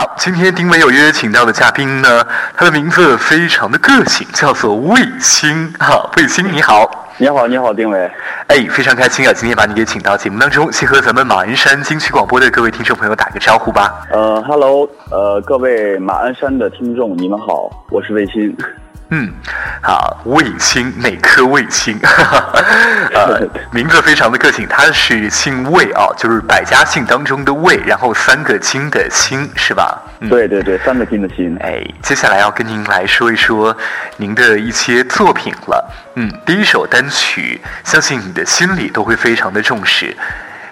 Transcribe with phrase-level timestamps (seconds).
[0.00, 5.70] 好，今天丁伟有约请到的嘉宾呢，他的名字非常的个性，叫做卫星。
[5.78, 6.90] 哈，卫星你好。
[7.18, 8.10] 你好，你好，丁伟。
[8.46, 13.92] 哎，非常开心啊，今天把你给请到节目当中，先和咱们马鞍山金曲广播的各位听众朋友打个招呼吧。
[14.10, 18.56] 呃，Hello，呃，各位马鞍山的听众，你们好，我是卫星。
[19.12, 19.28] 嗯，
[19.82, 21.98] 好，卫青哪颗卫星？
[23.12, 23.40] 呃，
[23.74, 30.00] 名字非常的个性，他是姓魏啊，就是百家姓当中的魏，然后三个金的星是吧？
[30.28, 31.56] 对对对，三个金的星。
[31.60, 33.76] 哎，接下来要跟您来说一说
[34.16, 35.92] 您的一些作品了。
[36.14, 40.16] 嗯，第一首单曲，相信你的心里都会非常的重视，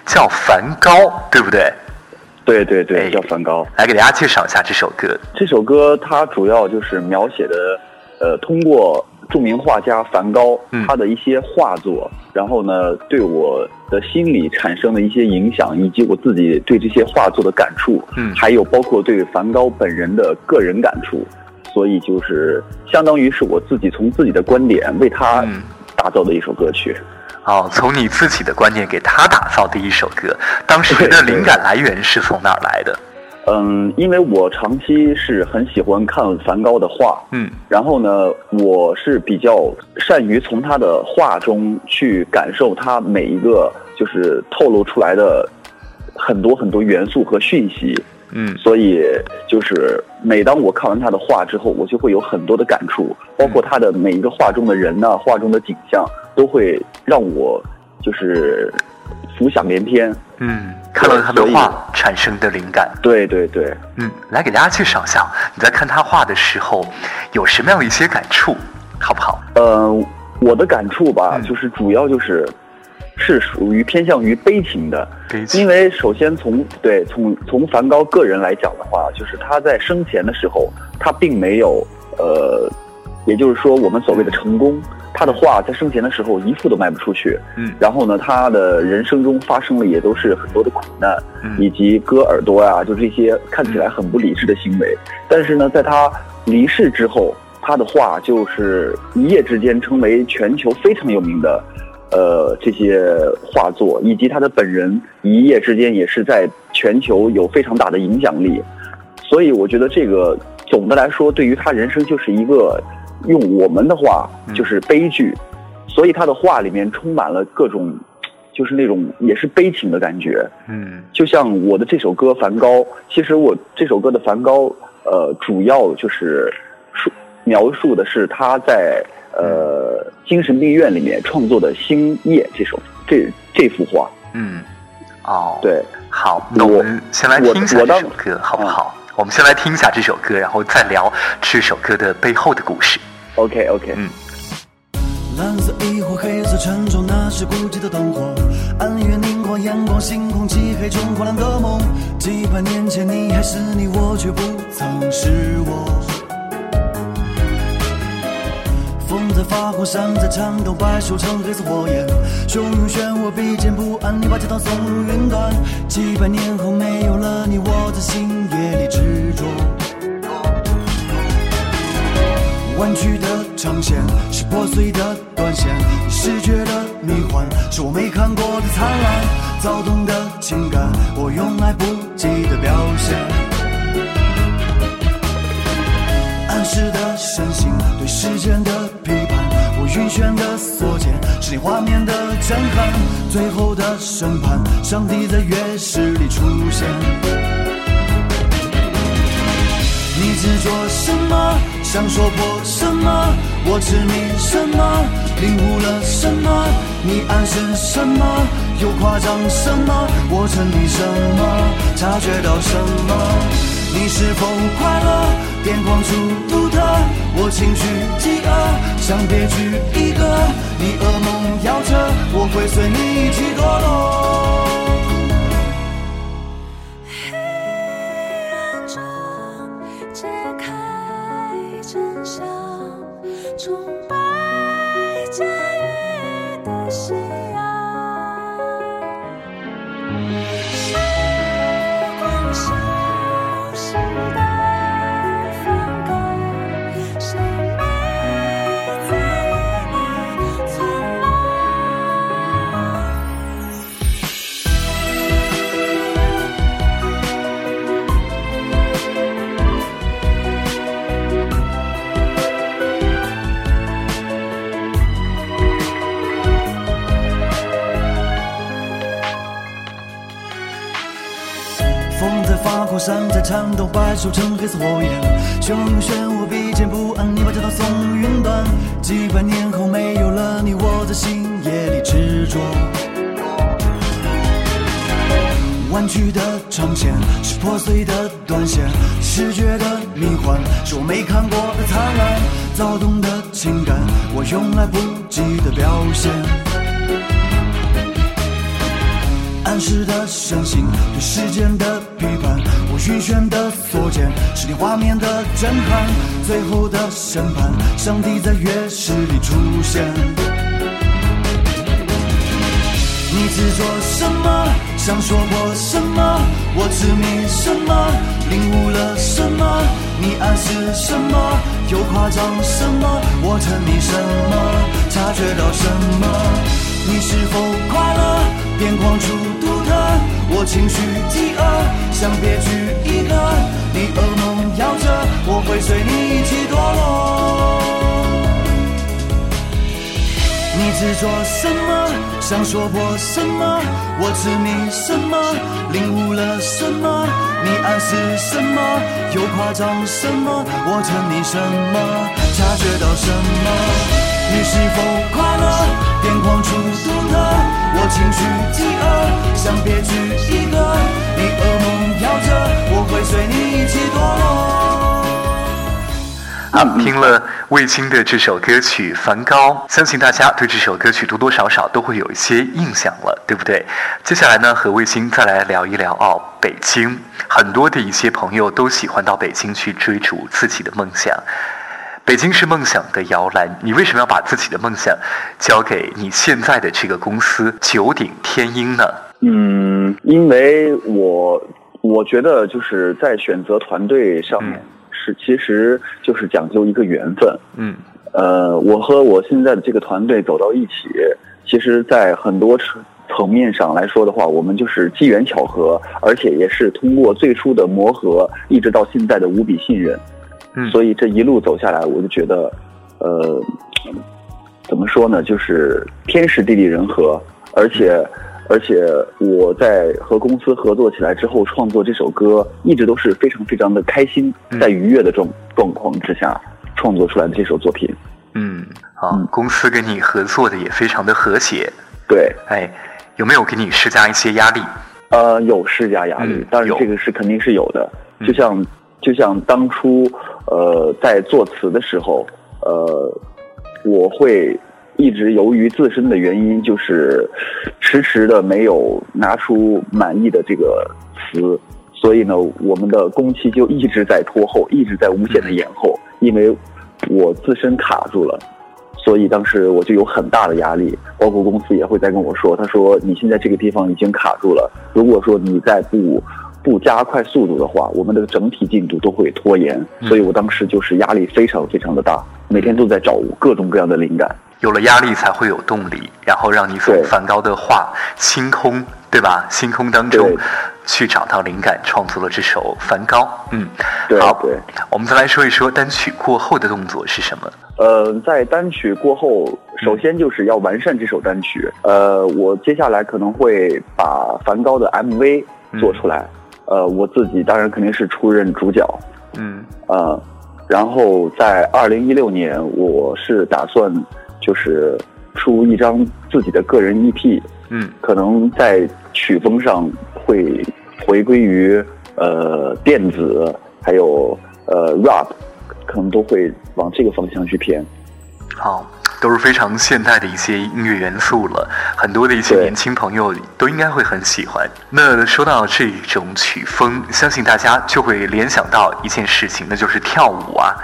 [0.05, 0.93] 叫《梵高》，
[1.29, 1.73] 对不对？
[2.45, 3.63] 对对对，叫《梵高》。
[3.75, 5.19] 来给大家介绍一下这首歌。
[5.35, 7.53] 这首歌它主要就是描写的。
[8.19, 21.25] 呃，通过著名画家梵高他的一些画作，然后呢，对我的心理产生的一些影响，以及我自己对这些画作的感触，嗯，还有包括对梵高本人的个人感触，
[21.73, 25.45] 所以就是相当于是我自己从自己的观点为他
[25.95, 26.95] 打造的一首歌曲。
[27.45, 30.35] 哦，从你自己的观念给他打造的一首歌，
[30.67, 32.97] 当时的灵感来源是从哪儿来的？
[33.51, 45.49] 嗯，因为我长期是很喜欢看梵高的画，嗯，然后呢，我是比较善于从他的画中去感受他每一个就是透露出来的
[46.15, 47.95] 很多很多元素和讯息，
[48.31, 49.03] 嗯，所以
[49.47, 57.61] 就是每当我看完他的画之后，我就会有很多的感触，包括他的每一个画中的人呢，画中的景象都会让我
[58.03, 58.71] 就是
[59.37, 60.73] 浮想联翩，嗯。
[60.93, 65.25] 看到他的画产生的灵感，对对对，嗯，来给大家介绍一下，
[65.55, 66.85] 你在看他画的时候
[67.33, 68.55] 有什么样的一些感触，
[68.99, 69.39] 好不好？
[69.55, 70.05] 呃，
[70.39, 72.47] 我的感触吧，就是主要就是
[73.15, 75.07] 是属于偏向于悲情的，
[75.53, 81.85] 因为首先从对从从梵高个人来讲的话，就是他在生前的时候，他并没有
[82.17, 82.69] 呃，
[83.25, 84.81] 也就是说我们所谓的成功。
[85.19, 91.13] 他的画在生前的时候一幅都卖不出去，嗯，然后呢，他的人生中发生了也都是很多的苦难，
[91.43, 94.97] 嗯，以及割耳朵啊，就这些看起来很不理智的行为。
[95.27, 96.09] 但是呢，在他
[96.45, 101.61] 离世之后，他的画就是一夜之间成为全球非常有名的，
[102.11, 103.03] 呃，这些
[103.43, 108.63] 画作，以及他的本人一夜之间也是在全球有非常大的影响力。
[109.21, 112.81] 所以我觉得这个总的来说，对于他人生就是一个。
[113.27, 115.35] 用我们的话就是悲剧，
[115.87, 117.97] 所以他的话里面充满了各种，
[118.53, 120.47] 就是那种也是悲情的感觉。
[120.67, 122.77] 嗯，就像我的这首歌《梵高》，
[123.09, 124.71] 其实我这首歌的梵高，
[125.03, 126.51] 呃，主要就是
[126.93, 127.11] 述
[127.43, 129.03] 描述的是他在
[129.33, 134.09] 呃精神病院里面创作的《星夜》这首这这幅画。
[134.33, 134.61] 嗯，
[135.25, 138.95] 哦，对，好，那我们先来听一下这首歌，好不好？
[139.15, 142.97] 我们先来听一下这首歌，然后再聊这首歌的背后的故事。
[143.35, 144.09] OK OK，嗯。
[145.37, 148.35] 蓝色疑惑，黑色沉重，那是孤寂的灯火。
[148.79, 151.79] 暗月凝光，阳光，星空漆黑中荒凉的梦。
[152.17, 154.41] 几百年前，你还是你，我却不
[154.73, 155.29] 曾是
[155.65, 155.85] 我。
[159.07, 162.05] 风在发光，山在颤抖，白树成黑色火焰，
[162.45, 164.19] 汹涌漩涡，逼近不安。
[164.19, 165.55] 你把吉他送入云端，
[165.87, 168.89] 几百年后没有了你，我在星夜里
[172.79, 174.01] 弯曲的长线
[174.31, 175.67] 是破碎的断线，
[176.09, 179.21] 视觉的迷幻是我没看过的灿烂，
[179.61, 181.83] 躁动的情感我用来不
[182.15, 183.17] 及的表现，
[186.47, 188.71] 暗示的身形对时间的
[189.03, 189.37] 批判，
[189.81, 189.85] 我。
[189.97, 192.13] 晕眩的缩减，是你画面的
[192.47, 192.93] 震撼。
[193.31, 197.48] 最后的审判，上帝在月食里出现。
[200.41, 201.59] 执着什么？
[201.83, 203.35] 想说破什么？
[203.65, 204.79] 我痴迷什么？
[205.41, 206.65] 领悟了什么？
[207.03, 208.25] 你暗示什么？
[208.79, 210.07] 又夸张什么？
[210.29, 211.03] 我沉迷什
[211.35, 211.41] 么？
[211.97, 212.73] 察觉到什
[213.05, 213.11] 么？
[213.93, 214.47] 你是否
[214.79, 215.27] 快乐？
[215.65, 216.15] 癫狂出
[216.47, 216.79] 独特，
[217.35, 217.83] 我情绪
[218.17, 218.47] 饥饿，
[219.01, 220.23] 想别具一格。
[220.79, 221.91] 你噩梦摇着，
[222.31, 224.88] 我会随你一起堕落。
[272.99, 275.09] 发狂，山在颤抖，白手成黑色火焰。
[275.61, 278.63] 汹涌漩涡，笔尖不安，你把这道送云端。
[279.01, 282.59] 几百年后没有了你，我在星夜里执着。
[285.91, 288.85] 弯曲的长线，是破碎的断线，
[289.21, 292.41] 视觉的迷幻，是我没看过的灿烂。
[292.75, 293.97] 躁动的情感，
[294.35, 294.99] 我用来不
[295.29, 296.31] 及的表现。
[299.65, 302.57] 暗示的深信，对时间的批判，
[303.07, 305.25] 晕眩的所见，是你画面的
[305.55, 306.05] 震撼。
[306.45, 310.03] 最后的审判，上帝在乐室里出现。
[313.31, 314.67] 你执着什么？
[314.97, 316.41] 想说破什么？
[316.75, 318.11] 我执迷什么？
[318.49, 319.81] 领悟了什么？
[320.19, 321.57] 你暗示什么？
[321.89, 323.21] 又夸张什么？
[323.41, 324.11] 我沉迷什
[324.51, 324.53] 么？
[325.09, 326.27] 察觉到什么？
[327.07, 327.59] 你是否
[327.89, 328.21] 快乐？
[328.77, 329.27] 边框出
[329.61, 329.78] 独，
[330.51, 330.95] 我情绪
[331.29, 331.61] 饥饿，
[332.11, 332.67] 想别具
[333.05, 333.33] 一格。
[333.93, 335.05] 你噩梦摇着，
[335.45, 337.79] 我会随你一起堕落。
[340.79, 342.07] 你执着什么？
[342.39, 343.81] 想说破什么？
[344.21, 345.37] 我执迷什么？
[345.91, 347.27] 领悟了什么？
[347.63, 348.79] 你暗示什么？
[349.35, 350.63] 又夸张什么？
[350.63, 351.95] 我沉迷什么？
[352.55, 353.67] 察觉到什么？
[354.51, 354.97] 你是否
[355.35, 355.65] 快乐？
[356.21, 356.69] 边框出
[357.03, 357.33] 独特，
[357.91, 359.03] 我情绪饥饿，
[359.55, 360.13] 像别具
[360.47, 360.75] 一格。
[361.35, 361.85] 你噩梦
[362.21, 362.47] 摇着，
[362.91, 364.49] 我会随你一起堕落。
[366.71, 373.83] 啊，听了卫青的这首歌曲《梵高》，相信大家对这首歌曲多多少少都会有一些印象了，对不对？
[374.23, 377.19] 接下来呢，和卫青再来聊一聊哦，北京，
[377.49, 381.35] 很多的一些朋友都喜欢到北京去追逐自己的梦想。
[382.29, 385.17] 北京是梦想的摇篮，你为什么要把自己的梦想
[385.57, 389.03] 交给你现在的这个公司九鼎天鹰呢？
[389.39, 391.59] 嗯，因为我
[392.01, 394.79] 我觉得就是在选择团队上面。
[395.09, 397.59] 是，其实就是讲究一个缘分。
[397.77, 397.95] 嗯，
[398.31, 401.09] 呃，我和我现在的这个团队走到一起，
[401.65, 403.03] 其实，在很多层
[403.35, 410.15] 层面上来说的话，我们就是机缘巧合，而且也是通过最初的磨合，一直到现在的无比信任。
[410.73, 412.71] 嗯，所以这一路走下来，我就觉得，
[413.19, 413.61] 呃，
[414.83, 417.41] 怎么说呢，就是天时地利人和，
[417.73, 418.25] 而且。
[418.71, 419.03] 而且
[419.39, 426.55] 我在和公司合作起来之后，创作这首歌一直都是非常非常的开心，在愉悦的状状况之下
[426.95, 428.07] 创作出来的这首作品。
[428.53, 428.85] 嗯，
[429.15, 431.91] 好，公司跟你合作的也非常的和谐。
[432.27, 432.87] 对，哎，
[433.37, 434.79] 有没有给你施加一些压力？
[435.29, 438.07] 呃，有施加压力，当然这个是肯定是有的。
[438.45, 438.85] 就像
[439.21, 440.29] 就像当初
[440.67, 442.45] 呃在作词的时候，
[442.81, 443.31] 呃，
[444.05, 444.79] 我会。
[445.21, 447.45] 一直由于自身的原因，就是
[447.99, 451.05] 迟迟的没有拿出满意的这个
[451.35, 451.77] 词，
[452.13, 456.17] 所以呢，我们的工期就一直在拖后，一直在无限的延后。
[456.39, 456.73] 因为
[457.29, 458.57] 我自身卡住了，
[459.17, 461.19] 所以当时我就有很大的压力。
[461.37, 466.41] 包括公司也会在跟我说，他说你现在这个地方已经卡住了，如果说你再不
[466.89, 470.03] 不加快速度的话，我们的整体进度都会拖延。
[470.23, 474.49] 所以我当时就是压力非常非常的大，每天都在找各种各样的灵感。
[474.79, 478.11] 有了压力才会有动力，然后让你从梵高的画
[478.41, 478.93] 《星空》，
[479.29, 479.67] 对吧？
[479.69, 480.57] 星空当中
[481.05, 483.43] 去找到灵感，创作了这首《梵高》。
[483.71, 483.87] 嗯，
[484.39, 484.75] 好，对。
[485.11, 487.69] 我们再来说一说单曲过后的动作是什么？
[487.97, 491.87] 呃，在单曲过后，首先就是要完善这首单曲。
[492.01, 495.63] 呃，我接下来可能会把梵高的 MV
[495.99, 496.47] 做出来。
[496.89, 499.05] 呃，我自己当然肯定是出任主角。
[499.57, 499.83] 嗯。
[500.07, 500.41] 呃，
[500.87, 504.13] 然后在二零一六年，我是打算。
[504.61, 505.17] 就是
[505.55, 510.85] 出一张自己的个人 EP，嗯，可能在曲风上会
[511.25, 512.03] 回归于
[512.35, 514.55] 呃电子，还有
[514.85, 515.47] 呃 rap，
[516.05, 518.05] 可能都会往这个方向去偏。
[518.75, 519.09] 好，
[519.41, 524.87] 都是非常现代的一些音乐元素了，很多的一些年轻朋友都应该会很喜欢。
[525.09, 530.95] 那说到这种曲风，相信大家就会联想到一件事情，那就是跳舞啊，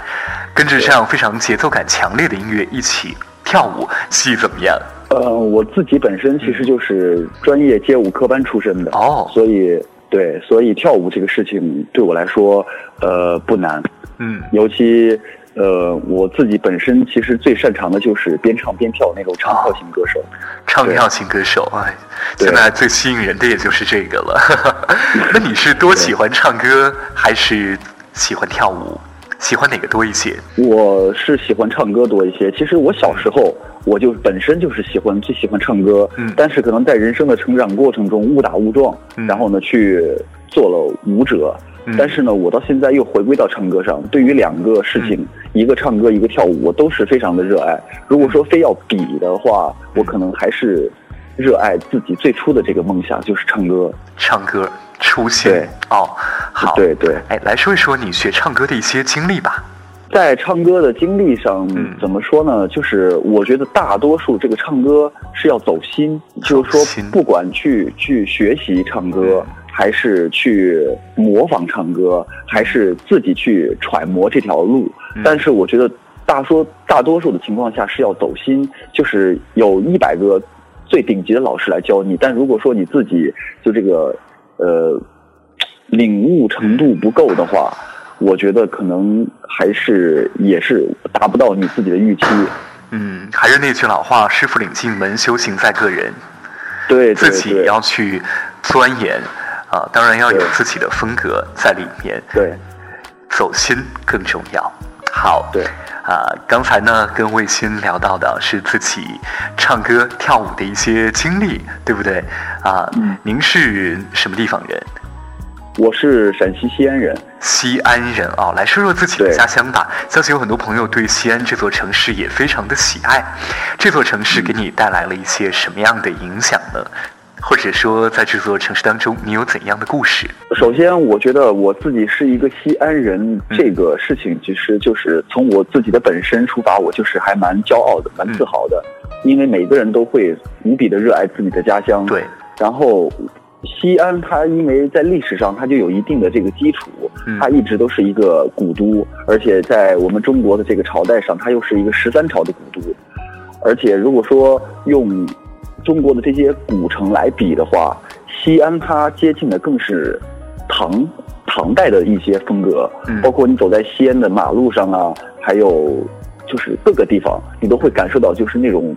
[0.54, 3.16] 跟着这样非常节奏感强烈的音乐一起。
[3.44, 4.76] 跳舞戏怎么样？
[5.10, 12.66] 呃，我自己本身其实就是专业街舞科班出身的哦，所以对，所以跳舞这个事情对我来说，
[13.00, 13.80] 呃，不难。
[14.18, 15.16] 嗯，尤其
[15.56, 20.22] 呃，我自己本身其实最擅长的就是边唱边跳那种唱跳型歌手。
[20.66, 21.94] 唱跳型歌手，哎，
[22.36, 24.38] 现在最吸引人的也就是这个了。
[25.32, 27.78] 那你是多喜欢唱歌，还是
[28.12, 29.00] 喜欢跳舞？
[29.38, 30.36] 喜欢哪个多一些？
[30.56, 32.52] 我是喜欢唱歌多一些。
[32.52, 38.94] 其实我小时候我就本身就是喜欢最喜欢唱歌，嗯，但是可能在人生的成长过程中误打误撞，
[39.26, 40.02] 然后呢去
[40.48, 41.54] 做了舞者，
[41.98, 44.02] 但是呢，我到现在又回归到唱歌上。
[44.10, 47.78] 对于两个事情，一个唱歌，一个跳舞，我都是非常的热爱。
[48.08, 50.90] 如果说非要比的话，我可能还是
[51.36, 53.92] 热爱自己最初的这个梦想，就是唱歌。
[54.16, 55.52] 唱歌初心
[55.90, 56.08] 哦，
[56.52, 57.16] 好，对对。
[57.28, 59.62] 哎，来说一说你学唱歌的一些经历吧。
[60.12, 61.68] 在唱歌的经历上，
[62.00, 62.66] 怎么说呢？
[62.68, 69.44] 就是我觉得大多数这个唱歌是要走心，就是说不管去去学习唱歌，
[69.76, 74.90] 还是去模仿唱歌，还是自己去揣摩这条路。
[75.22, 75.90] 但是我觉得
[76.24, 80.40] 大说大多数的情况下是要走心，就是有一百个
[80.86, 83.30] 最顶级的老师来教你，但如果说你自己
[83.62, 84.16] 就这个
[84.56, 84.98] 呃
[85.88, 87.70] 领悟程度不够的话。
[88.18, 92.24] 我觉得可能还是也是达不到你自己的预期。
[92.90, 96.10] 嗯，还是那句老话，师傅领进门，修行在个人。
[96.88, 98.22] 对，自己要去
[98.62, 99.20] 钻研
[99.70, 102.22] 啊，当然要有自己的风格在里面。
[102.32, 102.54] 对，
[103.30, 104.72] 走心更重要。
[105.12, 105.64] 好，对
[106.04, 109.18] 啊，刚才呢跟卫星聊到的是自己
[109.56, 112.22] 唱歌跳舞的一些经历，对不对？
[112.62, 112.88] 啊，
[113.22, 114.82] 您是什么地方人？
[115.78, 119.86] 我是陕西西安人，西安人啊，来说说自己的家乡吧。
[120.08, 123.22] 相信有很多朋友对西安这座城市也非常的喜爱。
[123.78, 126.82] 这座城市给你带来了一些什么样的影响呢？
[127.48, 130.28] 或者说，在这座城市当中，你有怎样的故事？
[130.56, 138.82] 首先，我觉得我自己是一个西安人，这个事情其实就是从我自己的本身出发，我就是还蛮骄傲的，蛮自豪的。
[139.22, 142.04] 因为每个人都会无比的热爱自己的家乡。
[142.06, 142.24] 对，
[142.58, 143.08] 然后。
[143.80, 146.88] 西安，它因为在历史上它就有一定的这个基础，
[147.40, 152.86] 它一直都是一个古都，而且在我们中国的这个朝代上，它又是一个十三朝的古都。
[153.64, 155.26] 而且如果说用
[155.86, 157.96] 中国的这些古城来比的话，
[158.28, 160.20] 西安它接近的更是
[160.68, 161.08] 唐
[161.46, 162.90] 唐代的一些风格，
[163.22, 166.04] 包括你走在西安的马路上啊，还有
[166.48, 168.96] 就是各个地方，你都会感受到就是那种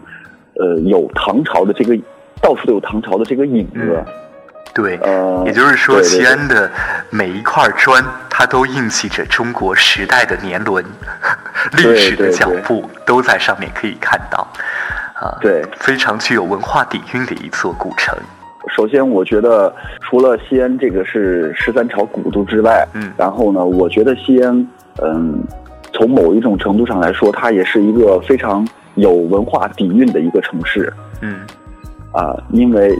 [0.55, 1.95] 呃有唐朝的这个
[2.41, 4.03] 到处都有唐朝的这个影子。
[4.73, 4.99] 对，
[5.45, 6.69] 也就是说，西安的
[7.09, 10.85] 每一块砖，它都印记着中国时代的年轮，
[11.75, 14.47] 历史的脚步都在上面可以看到，
[15.21, 18.17] 啊，对，非常具有文化底蕴的一座古城。
[18.75, 24.67] 首先，我觉得除了西安这个是十三朝古都之外，嗯，然后呢，我觉得西安，
[25.01, 25.43] 嗯，
[25.93, 31.41] 从某一种程度上来说，它也是一个非常有文化底蕴的一个城市，嗯，
[32.11, 32.97] 啊，因为。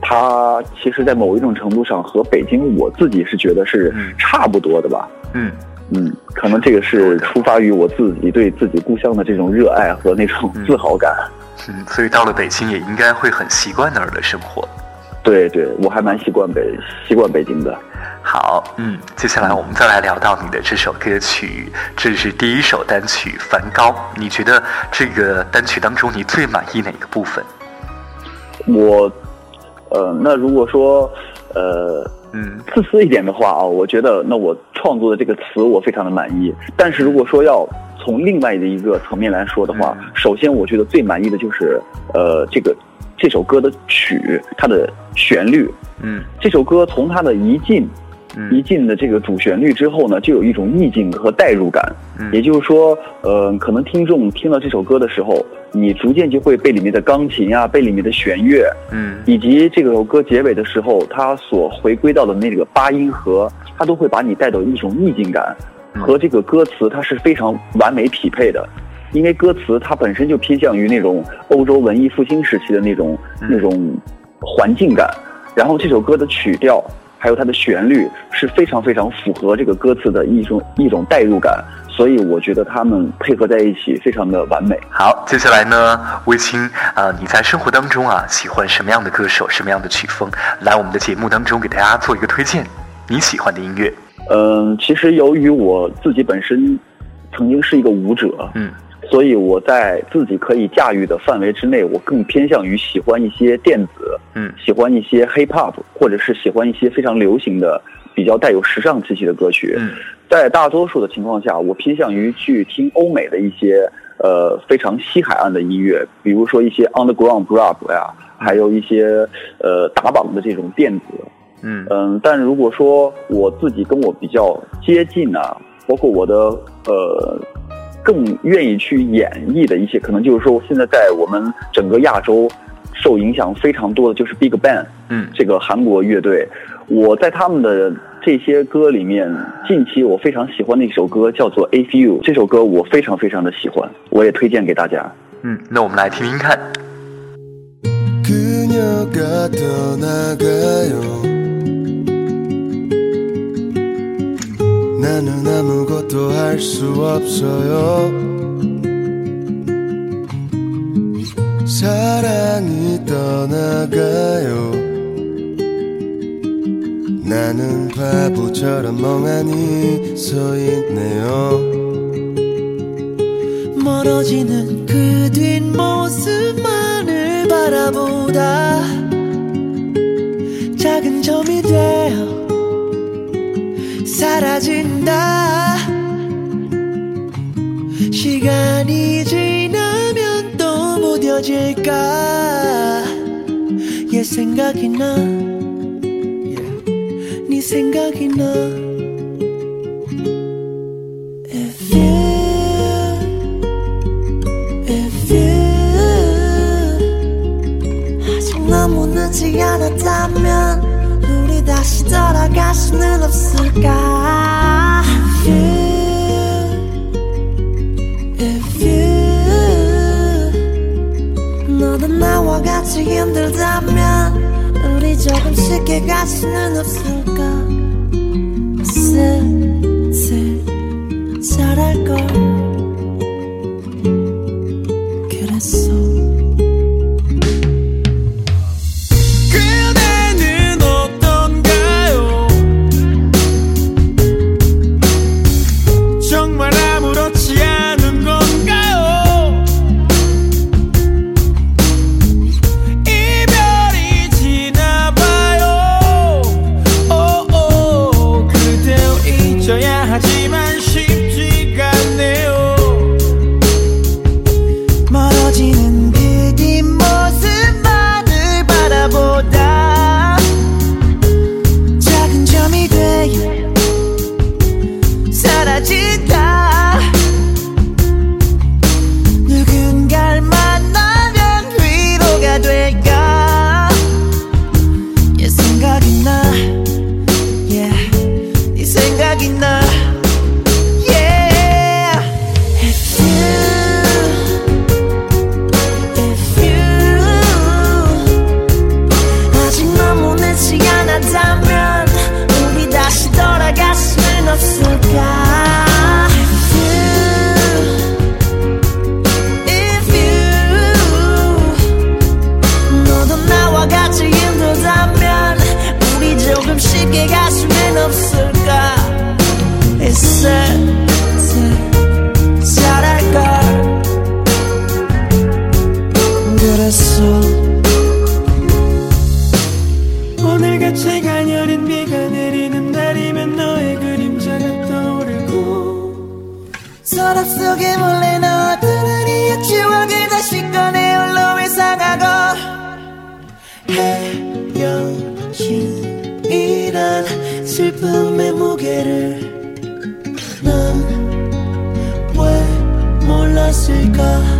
[0.00, 5.06] 它其实，在某一种程度上和北京，我自己是觉得是差不多的吧。
[5.34, 5.52] 嗯嗯，
[6.34, 11.10] 可能这个是出发于我自己对自己故乡的这种热爱和那种自豪感。
[11.68, 14.66] 嗯，所以到了北京也应该会很习惯那儿的生活。
[15.22, 16.62] 对对，我还蛮习惯北
[17.06, 17.76] 习惯北京的。
[18.22, 23.90] 好，嗯，接下来我们再来聊到你的这首歌曲，这是第一首单曲《梵高》。
[24.16, 27.44] 你觉得这个单曲当中你最满意哪个部分？
[28.66, 29.10] 我。
[29.90, 31.10] 呃，那如果说，
[31.54, 32.04] 呃，
[32.38, 36.54] 嗯，自私一点的话啊，我觉得那我创作的这个词我非常的满意。
[36.76, 37.68] 但是如果说要
[37.98, 41.80] 从另外的一个层面来说的话，首先我觉得最满意的就是，
[42.14, 42.74] 呃，这个
[43.16, 45.68] 这首歌的曲，它的旋律，
[46.02, 47.88] 嗯，这首歌从它的一进。
[48.52, 51.82] 一进的这个主旋律之后呢，就有一种意境和代入感。
[52.32, 65.56] 也就是说，呃，可能听众听到这首歌的时候，你逐渐就会被里面的钢琴啊，被里面的弦乐，嗯，以及这首歌结尾的时候，它所回归到的那个八音盒，它都会把你带到一种意境感，
[65.94, 68.68] 和这个歌词它是非常完美匹配的。
[69.12, 73.16] 因为歌词它本身就偏向于那种欧洲文艺复兴时期的那种
[73.48, 73.96] 那种
[74.40, 75.08] 环境感，
[75.54, 76.84] 然后这首歌的曲调。
[77.18, 84.78] 还有它的旋律是非常非常符合这个歌词的一种一种代入感，所以我觉得他们配合在一起非常的完美。
[84.88, 86.60] 好，接下来呢，卫青
[86.94, 90.30] 啊，你在生活当中啊喜欢什么样的歌手，什么样的曲风？
[90.60, 92.64] 来我们的节目当中给大家做一个推荐，
[93.08, 93.92] 你喜欢的音乐。
[94.30, 96.78] 嗯，其实由于我自己本身
[97.36, 98.70] 曾经是一个舞者，嗯。
[99.10, 107.80] 所以我在自己可以驾驭的范围之内，我更偏向于喜欢一些电子，嗯，喜欢一些 hip hop，或者是喜欢一些非常流行的、
[108.14, 109.74] 比较带有时尚气息的歌曲。
[109.78, 109.92] 嗯，
[110.28, 119.26] 在大多数的情况下，我偏向于去听欧美的一些呃非常西海岸的音乐，比如说一些 underground rap 呀，还有一些
[119.58, 121.04] 呃打榜的这种电子。
[121.62, 126.34] 嗯嗯，但如果说我自己跟我比较接近啊，包括我的
[126.86, 127.40] 呃。
[128.02, 132.48] 更愿意去演绎的一些，可能就是说，现在在我们整个亚洲
[132.94, 136.48] 受影响非常多的就是 Big Bang，嗯，这个韩国乐队，
[136.86, 139.32] 我在他们的这些歌里面，
[139.66, 145.10] 近期我非常喜欢的一首歌叫做《A Few》，这首歌我非常非常的喜欢，我也推荐给大家。
[145.42, 146.58] 嗯，那我们来听听看。
[155.58, 158.12] 아무것도 할 수 없어요.
[161.66, 164.70] 사랑이 떠나가요.
[167.24, 171.60] 나는 바보처럼 멍하니 서 있네요.
[173.82, 176.68] 멀어지는 그 뒷모습만을
[177.48, 178.80] 바라보다
[180.78, 182.38] 작은 점이 되어
[184.06, 185.47] 사라진다
[188.38, 191.92] 시간이 지나면 또 무뎌질까?
[194.12, 195.16] 얘 생각이 나.
[197.48, 198.44] 네 생각이 나.
[201.50, 202.28] If you.
[208.24, 214.47] 아직 너무 늦지 않았다면 우리 다시 돌아갈 수는 없을까
[222.98, 227.68] 같이 힘들다면 우리 조금 쉽게 갈 수는 없을까
[347.78, 349.40] 슬픔의 무게를
[350.64, 351.18] 난
[352.36, 354.57] 왜 몰랐을까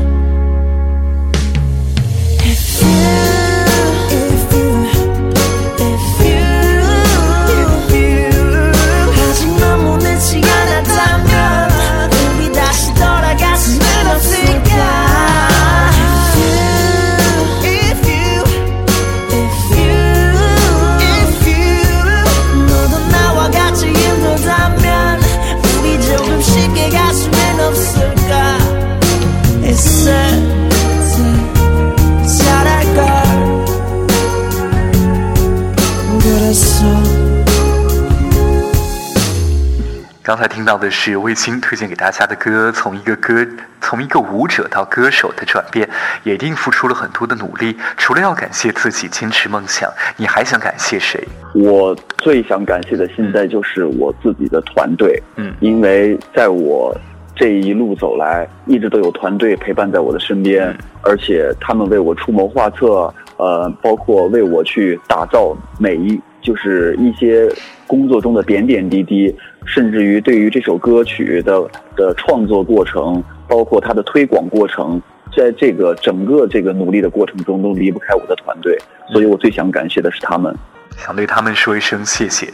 [40.28, 43.48] 刚才听到的是卫青推荐给大家的歌，从一个歌，
[43.80, 45.88] 从一个舞者到歌手的转变，
[46.22, 47.74] 也一定付出了很多的努力。
[47.96, 51.26] 除了要感谢自己坚持梦想，你还想感谢谁？
[51.54, 56.94] 我最想感谢的现在就是我自己的团队，嗯因为在我
[57.34, 67.46] 这一路走来，一直都有团队陪伴在我的身边，嗯而且他们为我出谋划策，呃，包括为我去打造每一就是一些
[67.86, 71.60] 工作中的点点滴滴，甚至于对于这首歌曲的
[71.94, 74.98] 的创作过程，包括它的推广过程。
[75.36, 78.78] 在这个整个这个努力的过程中，都离不开我的团队，
[79.12, 80.56] 所以我最想感谢的是他们。
[80.96, 82.48] 想对他们说一声谢谢。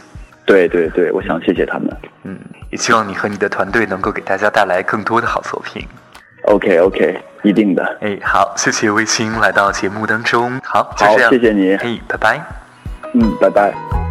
[0.45, 1.89] 对对对，我想谢谢他们。
[2.23, 2.37] 嗯，
[2.69, 5.87] 也希望你和你的团队能够给大家带来更多的好作品。
[6.43, 7.97] OK OK，一定的。
[8.01, 10.59] 哎，好，谢谢卫星来到节目当中。
[10.61, 11.73] 好，好，谢谢你。
[11.75, 12.64] 哎，拜拜。
[13.17, 14.04] 嗯拜拜。